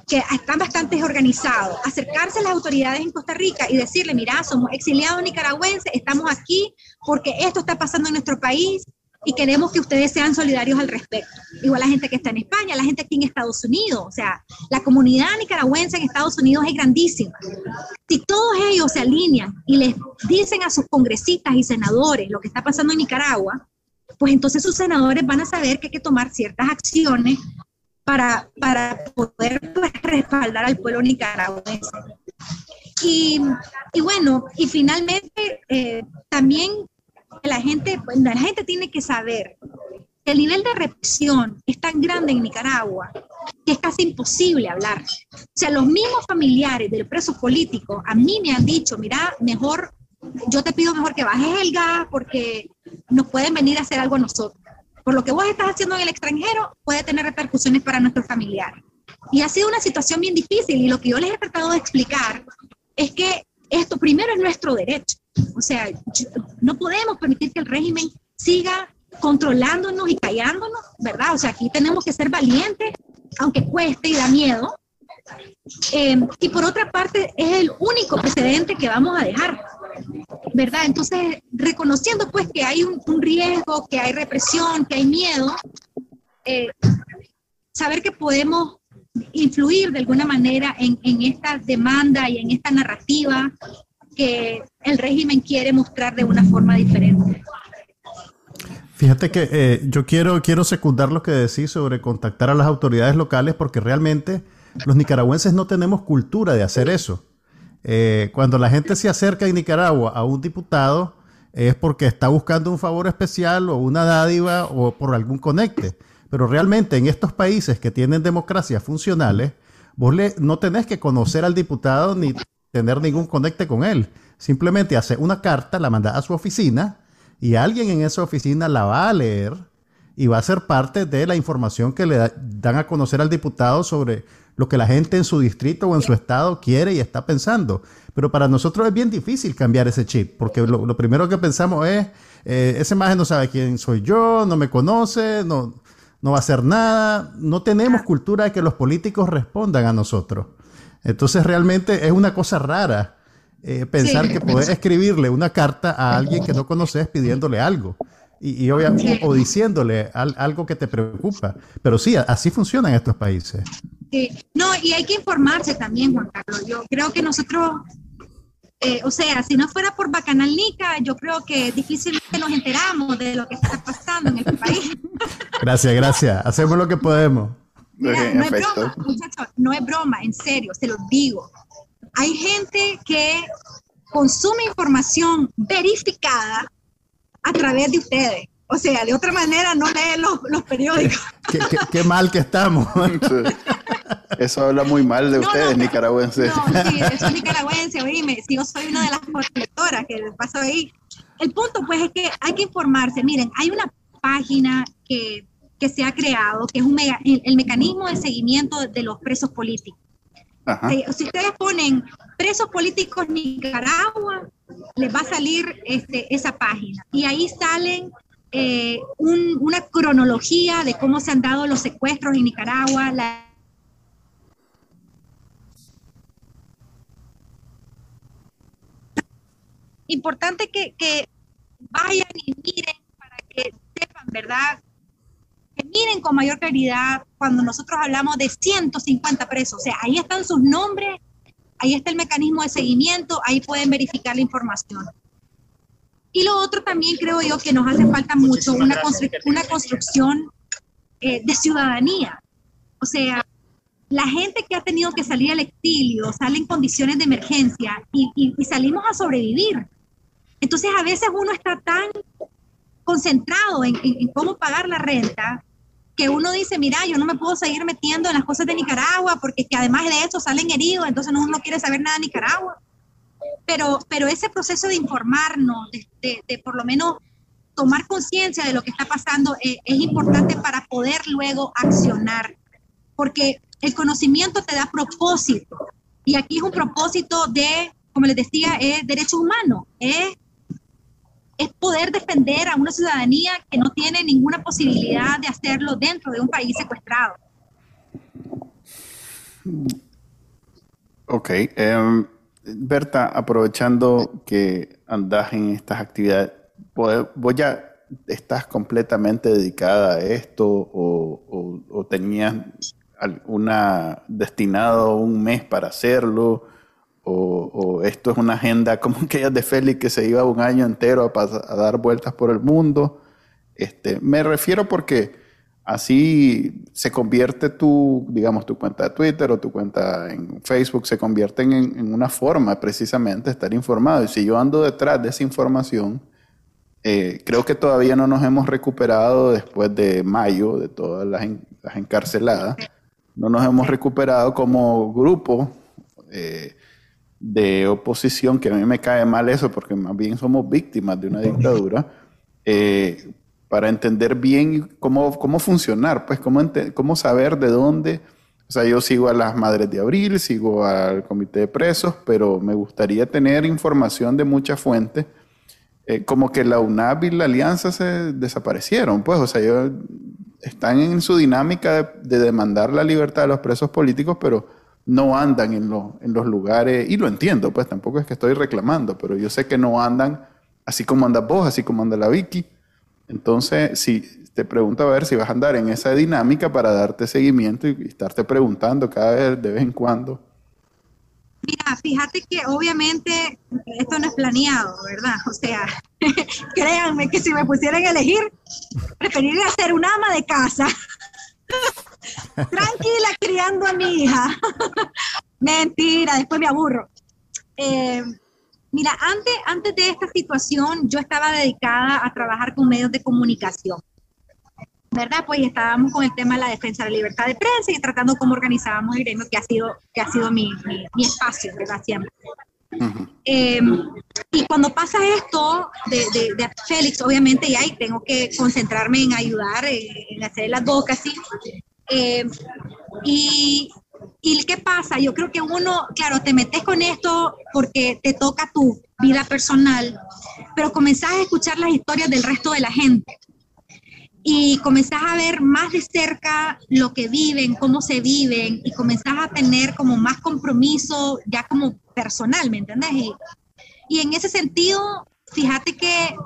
[0.06, 4.70] que están bastante organizados, acercarse a las autoridades en Costa Rica y decirle, mira, somos
[4.72, 8.84] exiliados nicaragüenses, estamos aquí porque esto está pasando en nuestro país
[9.24, 11.30] y queremos que ustedes sean solidarios al respecto.
[11.62, 14.44] Igual la gente que está en España, la gente aquí en Estados Unidos, o sea,
[14.70, 17.32] la comunidad nicaragüense en Estados Unidos es grandísima.
[18.08, 19.94] Si todos ellos se alinean y les
[20.28, 23.66] dicen a sus congresistas y senadores lo que está pasando en Nicaragua,
[24.18, 27.38] pues entonces sus senadores van a saber que hay que tomar ciertas acciones
[28.04, 31.90] para, para poder pues, respaldar al pueblo nicaragüense.
[33.02, 33.40] Y,
[33.92, 36.70] y bueno, y finalmente eh, también
[37.42, 39.56] la gente, la gente tiene que saber
[40.24, 43.10] que el nivel de represión es tan grande en Nicaragua
[43.64, 45.02] que es casi imposible hablar.
[45.34, 49.92] O sea, los mismos familiares del preso político a mí me han dicho, mira, mejor,
[50.48, 52.70] yo te pido mejor que bajes el gas porque
[53.10, 54.63] nos pueden venir a hacer algo a nosotros.
[55.04, 58.82] Por lo que vos estás haciendo en el extranjero puede tener repercusiones para nuestros familiares.
[59.30, 61.76] Y ha sido una situación bien difícil y lo que yo les he tratado de
[61.76, 62.44] explicar
[62.96, 65.18] es que esto primero es nuestro derecho.
[65.56, 65.88] O sea,
[66.60, 68.88] no podemos permitir que el régimen siga
[69.20, 71.34] controlándonos y callándonos, ¿verdad?
[71.34, 72.92] O sea, aquí tenemos que ser valientes,
[73.38, 74.74] aunque cueste y da miedo.
[75.92, 79.64] Eh, y por otra parte, es el único precedente que vamos a dejar,
[80.54, 80.86] ¿verdad?
[80.86, 85.54] Entonces, reconociendo pues que hay un, riesgo, que hay represión, que hay miedo,
[86.46, 86.68] eh,
[87.72, 88.76] saber que podemos
[89.32, 93.52] influir de alguna manera en, en esta demanda y en esta narrativa
[94.16, 97.42] que el régimen quiere mostrar de una forma diferente.
[98.94, 103.16] Fíjate que eh, yo quiero, quiero secundar lo que decís sobre contactar a las autoridades
[103.16, 104.44] locales porque realmente
[104.86, 107.24] los nicaragüenses no tenemos cultura de hacer eso.
[107.84, 111.14] Eh, cuando la gente se acerca en Nicaragua a un diputado
[111.52, 115.96] es porque está buscando un favor especial o una dádiva o por algún conecte.
[116.30, 119.52] Pero realmente en estos países que tienen democracias funcionales,
[119.94, 122.34] vos no tenés que conocer al diputado ni
[122.72, 124.08] tener ningún conecte con él.
[124.36, 126.98] Simplemente hace una carta, la manda a su oficina
[127.40, 129.54] y alguien en esa oficina la va a leer
[130.16, 133.84] y va a ser parte de la información que le dan a conocer al diputado
[133.84, 134.24] sobre
[134.56, 137.82] lo que la gente en su distrito o en su estado quiere y está pensando.
[138.14, 142.06] Pero para nosotros es bien difícil cambiar ese chip, porque lo, primero que pensamos es,
[142.44, 145.74] eh, ese imagen no sabe quién soy yo, no me conoce, no,
[146.20, 147.32] no va a hacer nada.
[147.38, 150.46] No tenemos cultura de que los políticos respondan a nosotros.
[151.02, 153.16] Entonces realmente es una cosa rara
[153.66, 157.96] eh, pensar que puedes escribirle una carta a alguien que no conoces pidiéndole algo.
[158.40, 161.54] Y, obviamente, o diciéndole algo que te preocupa.
[161.82, 163.62] Pero sí, así funcionan estos países.
[164.10, 164.30] Sí.
[164.54, 166.66] No, y hay que informarse también, Juan Carlos.
[166.66, 167.80] Yo creo que nosotros,
[168.80, 173.34] eh, o sea, si no fuera por Bacanalnica, yo creo que difícilmente nos enteramos de
[173.34, 174.92] lo que está pasando en el país.
[175.62, 176.44] Gracias, gracias.
[176.44, 177.50] Hacemos lo que podemos.
[177.96, 181.50] no es broma, muchachos, no es broma, en serio, se lo digo
[182.14, 183.42] hay gente que
[184.10, 186.66] consume información verificada
[187.44, 188.48] a través de ustedes.
[188.66, 191.22] O sea, de otra manera no lee los, periódicos.
[191.92, 192.88] ¿Qué, mal que estamos.
[194.38, 196.50] Eso habla muy mal de ustedes, nicaragüenses.
[196.56, 199.20] No, sí, eso nicaragüense, oíme, si yo soy una de las
[199.54, 200.92] lectoras que pasó ahí.
[201.38, 203.22] El punto, pues, es que hay que informarse.
[203.22, 205.46] Miren, hay una página que,
[205.94, 210.00] se ha creado, que es un el mecanismo de seguimiento de los presos políticos.
[210.90, 212.02] Eh, si ustedes ponen
[212.38, 214.48] presos políticos Nicaragua,
[214.96, 217.04] les va a salir este, esa página.
[217.12, 218.12] Y ahí salen
[218.52, 223.12] eh, una cronología de cómo se han dado los secuestros en Nicaragua,
[230.06, 231.26] Importante que, que
[231.90, 234.78] vayan y miren para que sepan, ¿verdad?
[235.74, 239.80] que miren con mayor claridad cuando nosotros hablamos de 150 presos.
[239.80, 241.16] O sea, ahí están sus nombres,
[241.78, 245.04] ahí está el mecanismo de seguimiento, ahí pueden verificar la información.
[246.32, 249.00] Y lo otro también creo yo que nos hace falta mucho una,
[249.44, 250.50] una construcción
[251.20, 252.42] eh, de ciudadanía.
[253.00, 253.46] O sea,
[254.08, 258.30] la gente que ha tenido que salir al exilio sale en condiciones de emergencia y,
[258.34, 259.86] y salimos a sobrevivir.
[260.60, 262.08] Entonces a veces uno está tan
[263.04, 263.94] concentrado en,
[264.34, 265.64] cómo pagar la renta,
[266.16, 269.38] que uno dice, mira, yo no me puedo seguir metiendo en las cosas de Nicaragua,
[269.40, 272.80] porque que además de eso salen heridos, entonces uno no quiere saber nada de Nicaragua.
[273.66, 277.16] Pero, pero ese proceso de informarnos, de, por lo menos
[277.74, 282.56] tomar conciencia de lo que está pasando, eh, es importante para poder luego accionar,
[283.16, 285.76] porque el conocimiento te da propósito.
[286.24, 290.34] Y aquí es un propósito de, como les decía, es derechos humanos, es
[291.58, 296.40] es poder defender a una ciudadanía que no tiene ninguna posibilidad de hacerlo dentro de
[296.40, 297.34] un país secuestrado.
[301.26, 301.50] Ok.
[301.76, 302.26] Em,
[302.64, 306.52] Berta, aprovechando que andas en estas actividades,
[306.94, 307.94] ¿vos ya
[308.26, 312.54] estás completamente dedicada a esto o, tenías
[313.46, 316.68] una destinado un mes para hacerlo?
[317.26, 321.32] O, esto es una agenda como aquella de Félix que se iba un año entero
[321.34, 323.20] a, dar vueltas por el mundo.
[323.74, 325.44] Este, me refiero porque
[325.84, 331.18] Así se convierte tu, digamos, tu cuenta de Twitter o tu cuenta en Facebook, se
[331.18, 334.24] convierten en, una forma precisamente de estar informado.
[334.24, 336.22] Y si yo ando detrás de esa información,
[337.02, 341.46] eh, creo que todavía no nos hemos recuperado después de mayo, de todas las,
[341.94, 342.76] encarceladas,
[343.36, 345.70] no nos hemos recuperado como grupo
[346.32, 346.74] eh,
[347.46, 351.28] de oposición, que a mí me cae mal eso, porque más bien somos víctimas de
[351.28, 352.06] una dictadura.
[352.64, 353.32] Eh,
[353.68, 358.20] para entender bien cómo, cómo funcionar, pues cómo, cómo saber de dónde.
[358.66, 362.60] O sea, yo sigo a las Madres de Abril, sigo al Comité de Presos, pero
[362.60, 365.26] me gustaría tener información de muchas fuentes.
[366.06, 369.90] Eh, como que la UNAP y la Alianza se desaparecieron, pues, o sea, ellos
[370.62, 374.66] están en su dinámica de, demandar la libertad de los presos políticos, pero
[375.06, 379.36] no andan en, los lugares, y lo entiendo, pues tampoco es que estoy reclamando, pero
[379.36, 380.46] yo sé que no andan
[380.86, 382.66] así como anda vos, así como anda la Vicky,
[383.28, 384.20] entonces, si
[384.54, 387.96] te pregunto a ver si vas a andar en esa dinámica para darte seguimiento y
[388.06, 390.40] estarte preguntando cada vez de vez en cuando.
[391.66, 393.58] Mira, fíjate que obviamente
[393.98, 395.36] esto no es planeado, ¿verdad?
[395.48, 395.86] O sea,
[396.74, 398.52] créanme que si me pusieran a elegir,
[399.18, 400.86] preferiría ser una ama de casa,
[402.54, 404.48] tranquila criando a mi hija.
[405.60, 407.08] Mentira, después me aburro.
[407.76, 408.22] Eh,
[408.94, 413.98] Mira, antes, antes de esta situación yo estaba dedicada a trabajar con medios de comunicación.
[415.10, 415.44] ¿verdad?
[415.44, 418.36] Pues estábamos con el tema de la defensa de la libertad de prensa y tratando
[418.36, 422.02] cómo organizábamos el gremio, que ha sido, que ha sido mi, mi, espacio, ¿verdad?
[422.04, 422.30] Siempre.
[423.44, 424.02] Em,
[424.52, 426.18] y cuando pasa esto de,
[426.56, 431.32] de, Félix, obviamente ya ahí tengo que concentrarme en ayudar, en, hacer las advocacy.
[432.10, 432.44] Eh,
[433.24, 433.90] y,
[434.40, 435.18] ¿Y qué pasa?
[435.18, 440.18] Yo creo que uno, claro, te metes con esto porque te toca tu vida personal,
[440.74, 443.38] pero comenzás a escuchar las historias del resto de la gente
[444.46, 449.34] y comenzás a ver más de cerca lo que viven, cómo se viven y comenzás
[449.38, 453.10] a tener como más compromiso ya como personal, ¿me entiendes?
[454.10, 456.36] Y, en ese sentido, fíjate que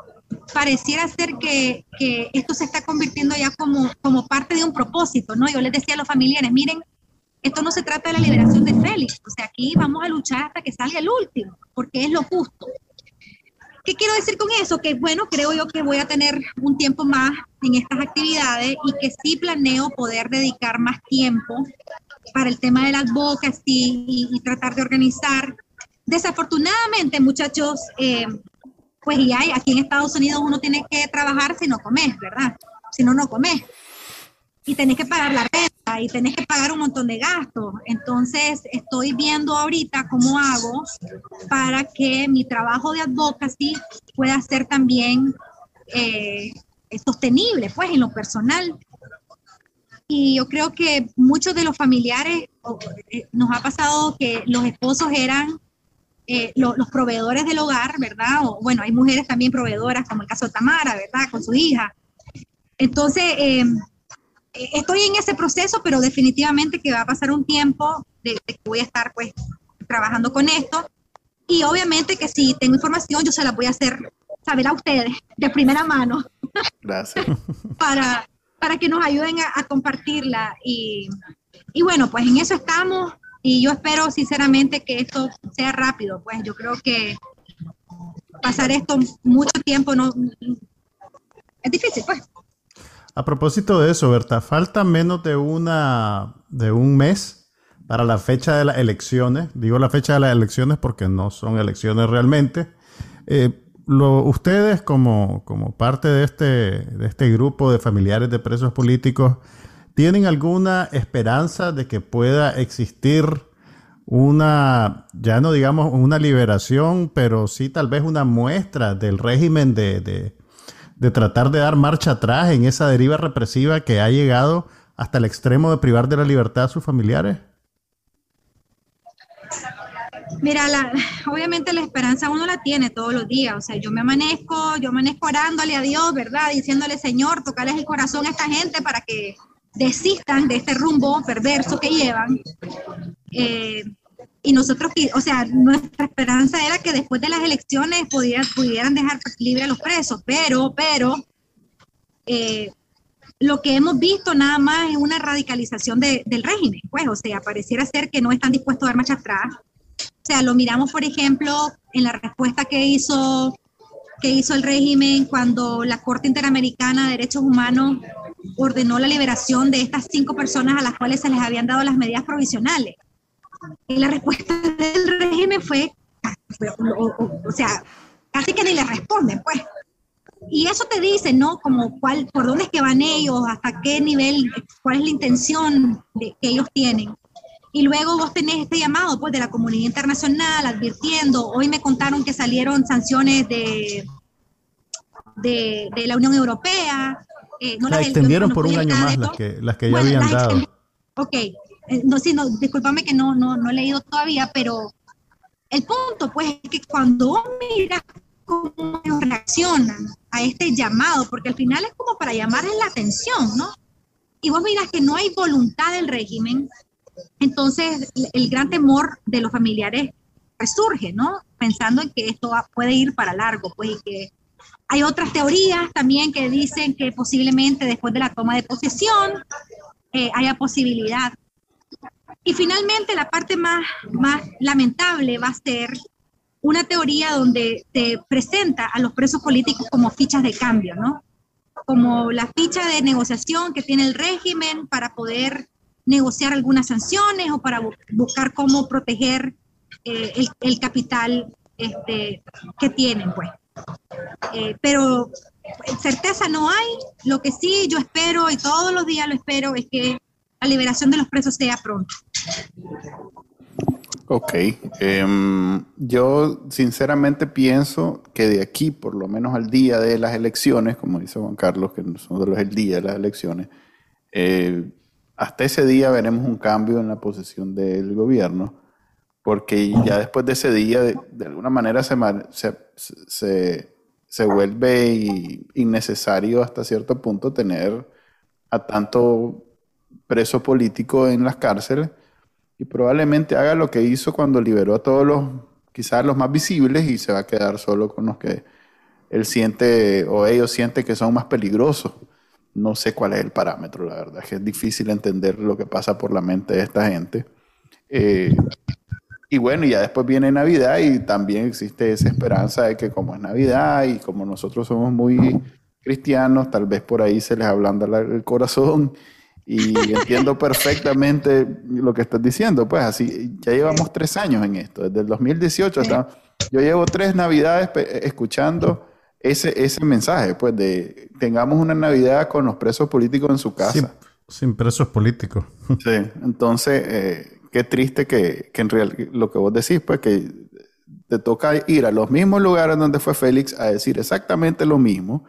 [0.54, 5.34] pareciera ser que, que, esto se está convirtiendo ya como, como parte de un propósito,
[5.34, 5.48] ¿no?
[5.48, 6.80] Yo les decía a los familiares, miren,
[7.42, 10.44] esto no se trata de la liberación de Félix, o sea, aquí vamos a luchar
[10.44, 12.66] hasta que salga el último, porque es lo justo.
[13.88, 14.76] ¿Qué quiero decir con eso?
[14.76, 17.30] Que bueno, creo yo que voy a tener un tiempo más
[17.62, 21.54] en estas actividades y que sí planeo poder dedicar más tiempo
[22.34, 25.56] para el tema de las bocas y, y tratar de organizar.
[26.04, 28.26] Desafortunadamente, muchachos, eh,
[29.00, 32.58] pues ya aquí en Estados Unidos uno tiene que trabajar si no comes, ¿verdad?
[32.92, 33.62] Si no, no comes
[34.68, 37.74] y tenés que pagar la renta y tenés que pagar un montón de gastos.
[37.86, 40.84] Entonces, estoy viendo ahorita cómo hago
[41.48, 43.72] para que mi trabajo de advocacy
[44.14, 45.34] pueda ser también
[45.86, 46.52] eh,
[47.02, 48.78] sostenible, pues, en lo personal.
[50.06, 52.44] Y yo creo que muchos de los familiares
[53.10, 55.58] eh, nos ha pasado que los esposos eran
[56.26, 58.40] eh, los proveedores del hogar, ¿verdad?
[58.44, 61.30] O, bueno, hay mujeres también proveedoras, como el caso de Tamara, ¿verdad?
[61.30, 61.94] Con su hija.
[62.76, 63.64] Entonces,
[64.72, 68.80] estoy en ese proceso, pero definitivamente que va a pasar un tiempo de, que voy
[68.80, 69.32] a estar pues
[69.86, 70.88] trabajando con esto.
[71.46, 74.12] Y obviamente que si tengo información, yo se la voy a hacer
[74.44, 76.24] saber a ustedes de primera mano.
[76.82, 77.26] Gracias.
[77.78, 80.56] para, para que nos ayuden a, compartirla.
[80.64, 81.08] Y,
[81.72, 83.12] y, bueno, pues en eso estamos.
[83.42, 86.22] Y yo espero sinceramente que esto sea rápido.
[86.22, 87.16] Pues yo creo que
[88.42, 90.12] pasar esto mucho tiempo no
[91.62, 92.28] es difícil, pues.
[93.18, 97.50] A propósito de eso, Berta, falta menos de una de un mes
[97.88, 99.48] para la fecha de las elecciones.
[99.54, 102.68] Digo la fecha de las elecciones porque no son elecciones realmente.
[103.26, 109.38] Eh, ustedes como, como parte de este, de este grupo de familiares de presos políticos,
[109.94, 113.24] ¿tienen alguna esperanza de que pueda existir
[114.06, 120.00] una, ya no digamos una liberación, pero sí tal vez una muestra del régimen de
[120.02, 120.37] de
[121.12, 125.70] tratar de dar marcha atrás en esa deriva represiva que ha llegado hasta el extremo
[125.70, 127.38] de privar de la libertad a sus familiares?
[130.42, 130.66] Mira,
[131.26, 133.54] obviamente la esperanza uno la tiene todos los días.
[133.56, 136.50] O sea, yo me amanezco, yo amanezco orándole a Dios, ¿verdad?
[136.52, 139.36] Diciéndole, Señor, tocarles el corazón a esta gente para que
[139.74, 142.40] desistan de este rumbo perverso que llevan.
[143.30, 143.84] Eh,
[144.42, 149.18] y nosotros, o sea, nuestra esperanza era que después de las elecciones pudieran, pudieran dejar
[149.38, 151.16] libre a los presos, pero, pero,
[152.26, 152.70] eh,
[153.40, 157.86] lo que hemos visto nada más es una radicalización del régimen, pues, o sea, pareciera
[157.86, 159.56] ser que no están dispuestos a dar marcha atrás.
[160.00, 161.54] O sea, lo miramos, por ejemplo,
[161.92, 163.54] en la respuesta que hizo,
[164.20, 167.98] que hizo el régimen cuando la Corte Interamericana de Derechos Humanos
[168.56, 171.96] ordenó la liberación de estas cinco personas a las cuales se les habían dado las
[171.96, 172.96] medidas provisionales.
[173.86, 175.92] Y la respuesta del régimen fue,
[176.88, 177.82] o, sea,
[178.30, 179.62] casi que ni le responden, pues.
[180.50, 181.58] Y eso te dice, ¿no?
[181.58, 184.50] Como cuál, por dónde es que van ellos, hasta qué nivel,
[184.82, 187.14] cuál es la intención de, que ellos tienen.
[187.72, 192.24] Y luego vos tenés este llamado pues, de la comunidad internacional advirtiendo, hoy me contaron
[192.24, 194.06] que salieron sanciones de,
[195.36, 197.18] de, la Unión Europea.
[197.60, 200.62] Eh, no las extendieron por un año más las que, las que ya habían dado.
[201.16, 201.34] Ok,
[202.04, 204.92] no, sí, no, discúlpame que no, no, no he leído todavía, pero
[205.70, 207.42] el punto pues es que cuando
[207.76, 208.02] miras
[208.44, 213.68] cómo reaccionan a este llamado, porque al final es como para llamarles la atención, ¿no?
[214.40, 216.68] Y vos miras que no hay voluntad del régimen,
[217.40, 220.10] entonces el gran temor de los familiares
[220.58, 221.40] resurge, ¿no?
[221.58, 224.32] Pensando en que esto puede ir para largo, pues, y que
[224.88, 229.44] hay otras teorías también que dicen que posiblemente después de la toma de posesión
[230.12, 231.32] eh, haya posibilidad.
[232.44, 235.90] Y finalmente la parte más, más lamentable va a ser
[236.60, 241.22] una teoría donde se presenta a los presos políticos como fichas de cambio, ¿no?
[241.86, 245.68] Como la ficha de negociación que tiene el régimen para poder
[246.04, 249.54] negociar algunas sanciones o para buscar cómo proteger
[250.04, 252.42] eh, el, capital este,
[252.78, 253.50] que tienen, pues.
[254.52, 255.30] Eh, pero
[256.00, 256.86] certeza no hay.
[257.24, 260.18] Lo que sí yo espero y todos los días lo espero es que
[260.60, 262.14] la liberación de los presos sea pronto.
[264.30, 264.52] Ok,
[265.00, 270.96] em, yo sinceramente pienso que de aquí, por lo menos al día de las elecciones,
[270.96, 273.68] como dice Juan Carlos, que nosotros es el día de las elecciones,
[274.32, 274.90] eh,
[275.34, 278.74] hasta ese día veremos un cambio en la posición del gobierno,
[279.42, 282.16] porque ya después de ese día, de, alguna manera, se,
[282.50, 283.94] se,
[284.26, 288.06] se, vuelve innecesario hasta cierto punto tener
[288.68, 289.67] a tanto
[290.28, 292.10] preso político en las cárceles
[292.78, 295.44] y probablemente haga lo que hizo cuando liberó a todos los,
[295.92, 298.64] quizás los más visibles y se va a quedar solo con los que
[299.30, 302.14] él siente o ellos sienten que son más peligrosos
[302.78, 306.16] no sé cuál es el parámetro, la verdad, que es difícil entender lo que pasa
[306.16, 307.44] por la mente de esta gente.
[308.08, 308.54] Eh,
[309.50, 313.40] y bueno, ya después viene Navidad y también existe esa esperanza de que como es
[313.40, 315.60] Navidad y como nosotros somos muy
[316.00, 319.12] cristianos, tal vez por ahí se les ablanda el corazón
[319.70, 322.88] y entiendo perfectamente lo que estás diciendo.
[322.88, 326.28] Pues así, ya llevamos tres años en esto, desde el 2018 hasta...
[326.72, 327.90] Yo llevo tres Navidades
[328.22, 329.06] escuchando
[329.40, 334.14] ese, ese mensaje, pues, de tengamos una Navidad con los presos políticos en su casa.
[334.48, 335.64] Sin, presos políticos.
[336.02, 340.50] Sí, entonces, eh, qué triste que, que en realidad lo que vos decís, pues, que
[341.28, 345.44] te toca ir a los mismos lugares donde fue Félix a decir exactamente lo mismo.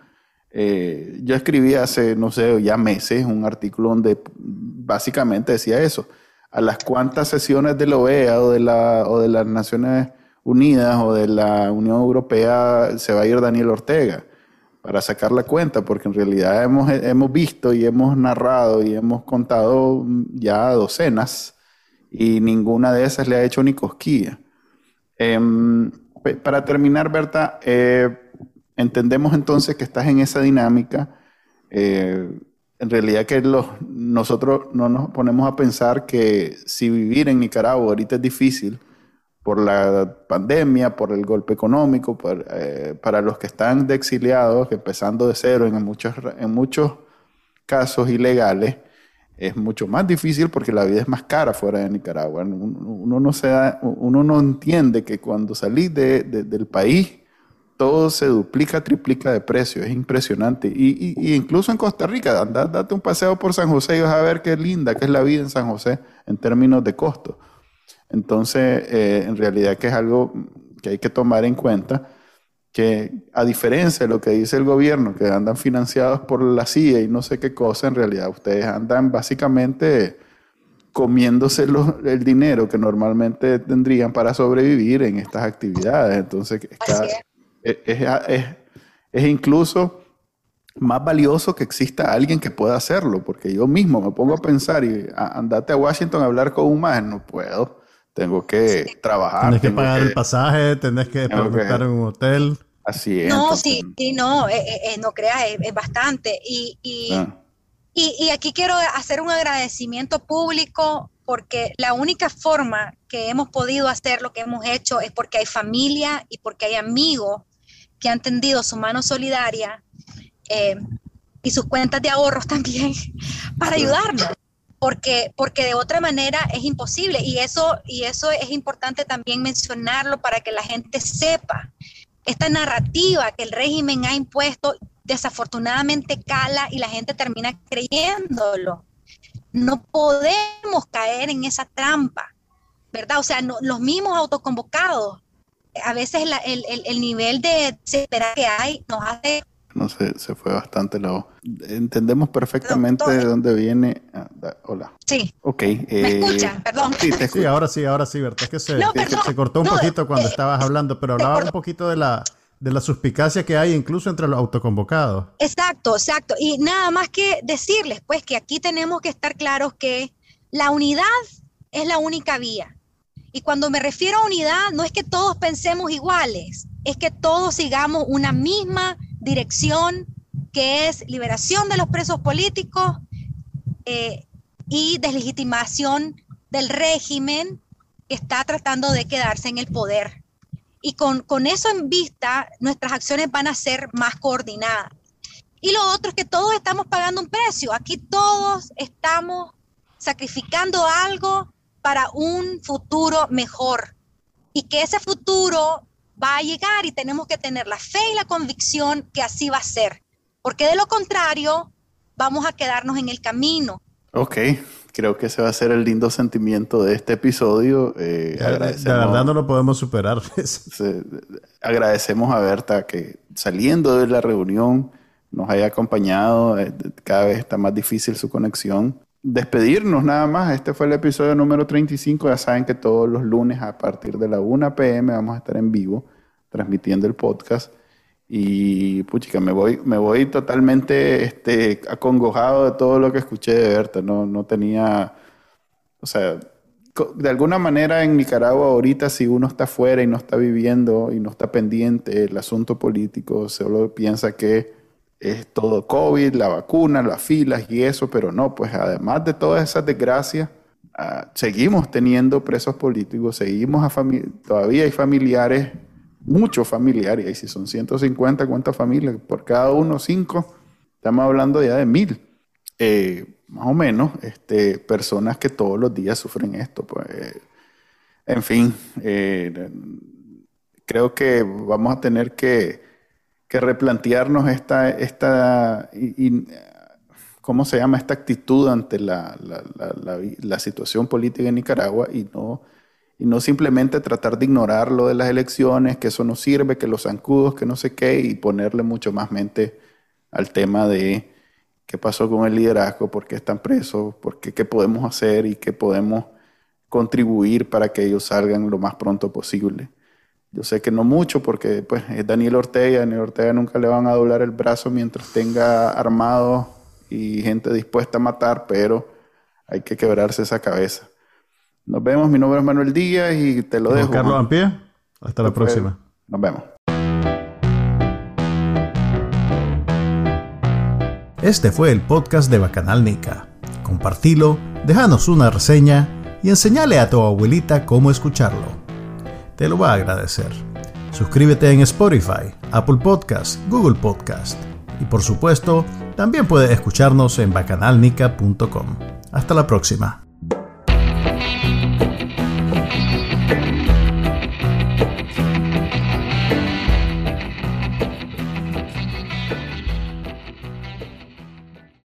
[0.52, 6.08] Eh, yo escribí hace, no sé, ya meses un artículo donde básicamente decía eso.
[6.52, 10.10] A las cuantas sesiones de la OEA o de, la, o de las Naciones
[10.44, 14.24] Unidas o de la Unión Europea se va a ir Daniel Ortega
[14.82, 19.24] para sacar la cuenta, porque en realidad hemos, hemos visto y hemos narrado y hemos
[19.24, 21.56] contado ya docenas
[22.10, 24.40] y ninguna de esas le ha hecho ni cosquilla.
[25.18, 25.92] Em,
[26.44, 28.29] para terminar, Berta, eh,
[28.80, 31.10] entendemos entonces que estás en esa dinámica.
[31.70, 32.30] Eh,
[32.80, 33.44] en realidad que
[33.82, 38.80] nosotros no nos ponemos a pensar que si vivir en Nicaragua ahorita es difícil,
[39.44, 42.18] por la pandemia, por el golpe económico,
[42.52, 46.94] eh, para los que están de exiliados, empezando de cero en muchos, en muchos
[47.66, 48.78] casos ilegales,
[49.38, 52.44] es mucho más difícil porque la vida es más cara fuera de Nicaragua.
[52.44, 53.50] Uno no, se
[53.82, 57.19] uno no entiende que cuando salís de, del país,
[57.80, 59.82] todo se duplica, triplica de precio.
[59.82, 60.68] Es impresionante.
[60.68, 64.22] Y, y, incluso en Costa Rica, date un paseo por San José y vas a
[64.22, 67.40] ver qué linda que es la vida en San José en términos de costo.
[68.10, 70.34] Entonces, eh, en realidad que es algo
[70.82, 72.10] que hay que tomar en cuenta,
[72.74, 77.00] que a diferencia de lo que dice el gobierno, que andan financiados por la CIA
[77.00, 80.20] y no sé qué cosa, en realidad ustedes andan básicamente
[80.92, 81.66] comiéndose
[82.04, 86.18] el dinero que normalmente tendrían para sobrevivir en estas actividades.
[86.18, 87.24] Entonces, es,
[89.14, 90.04] incluso
[90.76, 94.84] más valioso que exista alguien que pueda hacerlo, porque yo mismo me pongo a pensar
[94.84, 97.80] y andate a Washington a hablar con un más, no puedo
[98.20, 99.44] tengo que trabajar.
[99.44, 102.58] Tienes que pagar el pasaje, tenés que estar en un hotel.
[102.84, 103.30] Así es.
[103.30, 106.40] No, sí, sí, no, eh, eh, eh, no creas, es, bastante.
[107.14, 107.38] Ah.
[107.94, 113.88] Y, y, aquí quiero hacer un agradecimiento público porque la única forma que hemos podido
[113.88, 117.44] hacer lo que hemos hecho es porque hay familia y porque hay amigos
[118.00, 119.84] que han tendido su mano solidaria
[121.44, 122.94] y sus cuentas de ahorros también
[123.60, 124.28] para ayudarnos.
[124.80, 130.22] Porque, porque de otra manera es imposible y eso, y eso es importante también mencionarlo
[130.22, 131.70] para que la gente sepa.
[132.26, 138.86] Esta narrativa que el régimen ha impuesto desafortunadamente cala y la gente termina creyéndolo.
[139.52, 142.34] No podemos caer en esa trampa,
[142.94, 143.20] ¿verdad?
[143.20, 145.22] O sea, los mismos autoconvocados,
[145.84, 149.44] a veces el, nivel de desesperanza que hay nos hace
[149.76, 154.02] no sé, se fue bastante la Entendemos perfectamente de dónde viene.
[154.14, 154.28] Ah,
[154.64, 154.94] hola.
[155.06, 155.34] Sí.
[155.42, 155.62] Ok.
[155.62, 156.62] ¿Me eh, escucha?
[156.64, 156.94] Perdón.
[157.00, 158.46] Sí, ahora sí, ahora sí, Berta.
[158.46, 158.78] Es que se,
[159.26, 162.24] se cortó un poquito cuando eh, estabas hablando, pero hablaba un poquito de la,
[162.60, 165.28] de la suspicacia que hay incluso entre los autoconvocados.
[165.38, 166.36] Exacto, exacto.
[166.40, 170.12] Y nada más que decirles, pues, que aquí tenemos que estar claros que
[170.52, 171.04] la unidad
[171.72, 172.76] es la única vía.
[173.32, 177.56] Y cuando me refiero a unidad, no es que todos pensemos iguales, es que todos
[177.56, 180.08] sigamos una misma dirección,
[180.52, 182.98] que es liberación de los presos políticos
[183.86, 184.26] eh,
[184.68, 187.62] y deslegitimación del régimen
[188.08, 190.24] que está tratando de quedarse en el poder
[190.82, 194.92] y con, eso en vista, nuestras acciones van a ser más coordinadas.
[195.62, 197.74] Y lo otro es que todos estamos pagando un precio.
[197.74, 199.52] Aquí todos estamos
[199.98, 201.54] sacrificando algo
[201.90, 203.96] para un futuro mejor.
[204.54, 205.88] Y que ese futuro
[206.22, 209.58] va a llegar y tenemos que tener la fe y la convicción que así va
[209.58, 210.04] a ser.
[210.44, 211.72] Porque de lo contrario,
[212.16, 213.82] vamos a quedarnos en el camino.
[214.14, 214.38] Ok,
[214.94, 217.96] creo que ese va a ser el lindo sentimiento de este episodio.
[217.98, 220.22] Eh, de, verdad no lo podemos superar.
[221.64, 224.92] agradecemos a Berta que saliendo de la reunión
[225.32, 226.60] nos haya acompañado.
[226.60, 226.72] Eh,
[227.04, 229.00] cada vez está más difícil su conexión.
[229.22, 230.54] Despedirnos nada más.
[230.54, 232.30] Este fue el episodio número 35.
[232.30, 235.58] Ya saben que todos los lunes a partir de la 1 pm vamos a estar
[235.58, 236.06] en vivo
[236.50, 237.74] transmitiendo el podcast.
[238.28, 243.70] Y puchica, me voy, me voy totalmente este, acongojado de todo lo que escuché de
[243.70, 244.02] Berta.
[244.02, 245.14] No, no tenía,
[246.00, 246.40] o sea,
[247.16, 251.20] de alguna manera en Nicaragua ahorita si uno está fuera y no está viviendo y
[251.20, 254.79] no está pendiente el asunto político, solo piensa que
[255.20, 259.70] es todo COVID, la vacuna, las filas y eso, pero no, pues además de todas
[259.70, 260.50] esas desgracias,
[260.98, 264.04] ah, seguimos teniendo presos políticos, seguimos a
[264.46, 265.70] todavía hay familiares
[266.22, 269.16] muchos familiares, y si son 150, ¿cuántas familias?
[269.28, 270.56] Por cada uno, cinco,
[270.96, 272.22] estamos hablando ya de mil,
[272.78, 276.86] eh, más o menos, este, personas que todos los días sufren esto.
[276.86, 277.08] Pues,
[278.26, 279.70] en fin, eh,
[280.86, 282.89] creo que vamos a tener que,
[283.50, 285.90] replantearnos esta, esta
[287.42, 287.98] ¿cómo se llama?
[287.98, 289.36] Esta actitud ante la,
[290.40, 292.62] la situación política en Nicaragua y no
[293.20, 296.88] y no simplemente tratar de ignorar lo de las elecciones, que eso no sirve, que
[296.88, 299.80] los zancudos, que no sé qué, y ponerle mucho más mente
[300.32, 301.30] al tema de
[301.86, 305.56] qué pasó con el liderazgo, por qué están presos, por qué, qué podemos hacer y
[305.58, 306.26] qué podemos
[306.90, 309.90] contribuir para que ellos salgan lo más pronto posible.
[310.52, 314.08] Yo sé que no mucho porque pues, es Daniel Ortega, Daniel Ortega nunca le van
[314.08, 316.70] a doblar el brazo mientras tenga armado
[317.10, 319.08] y gente dispuesta a matar, pero
[319.68, 321.08] hay que quebrarse esa cabeza.
[321.86, 324.10] Nos vemos, mi nombre es Manuel Díaz y te lo dejo.
[324.10, 324.72] Carlos Ampie,
[325.22, 326.00] hasta la próxima.
[326.28, 326.64] Nos vemos.
[331.44, 333.48] Este fue el podcast de Bacanal Nica.
[333.84, 338.79] Compartilo, déjanos una reseña y enseñale a tu abuelita cómo escucharlo.
[339.60, 340.50] Te lo va a agradecer.
[341.12, 344.58] Suscríbete en Spotify, Apple Podcast, Google Podcast
[345.02, 345.84] y por supuesto,
[346.16, 348.96] también puedes escucharnos en bacanalnica.com.
[349.34, 350.29] Hasta la próxima.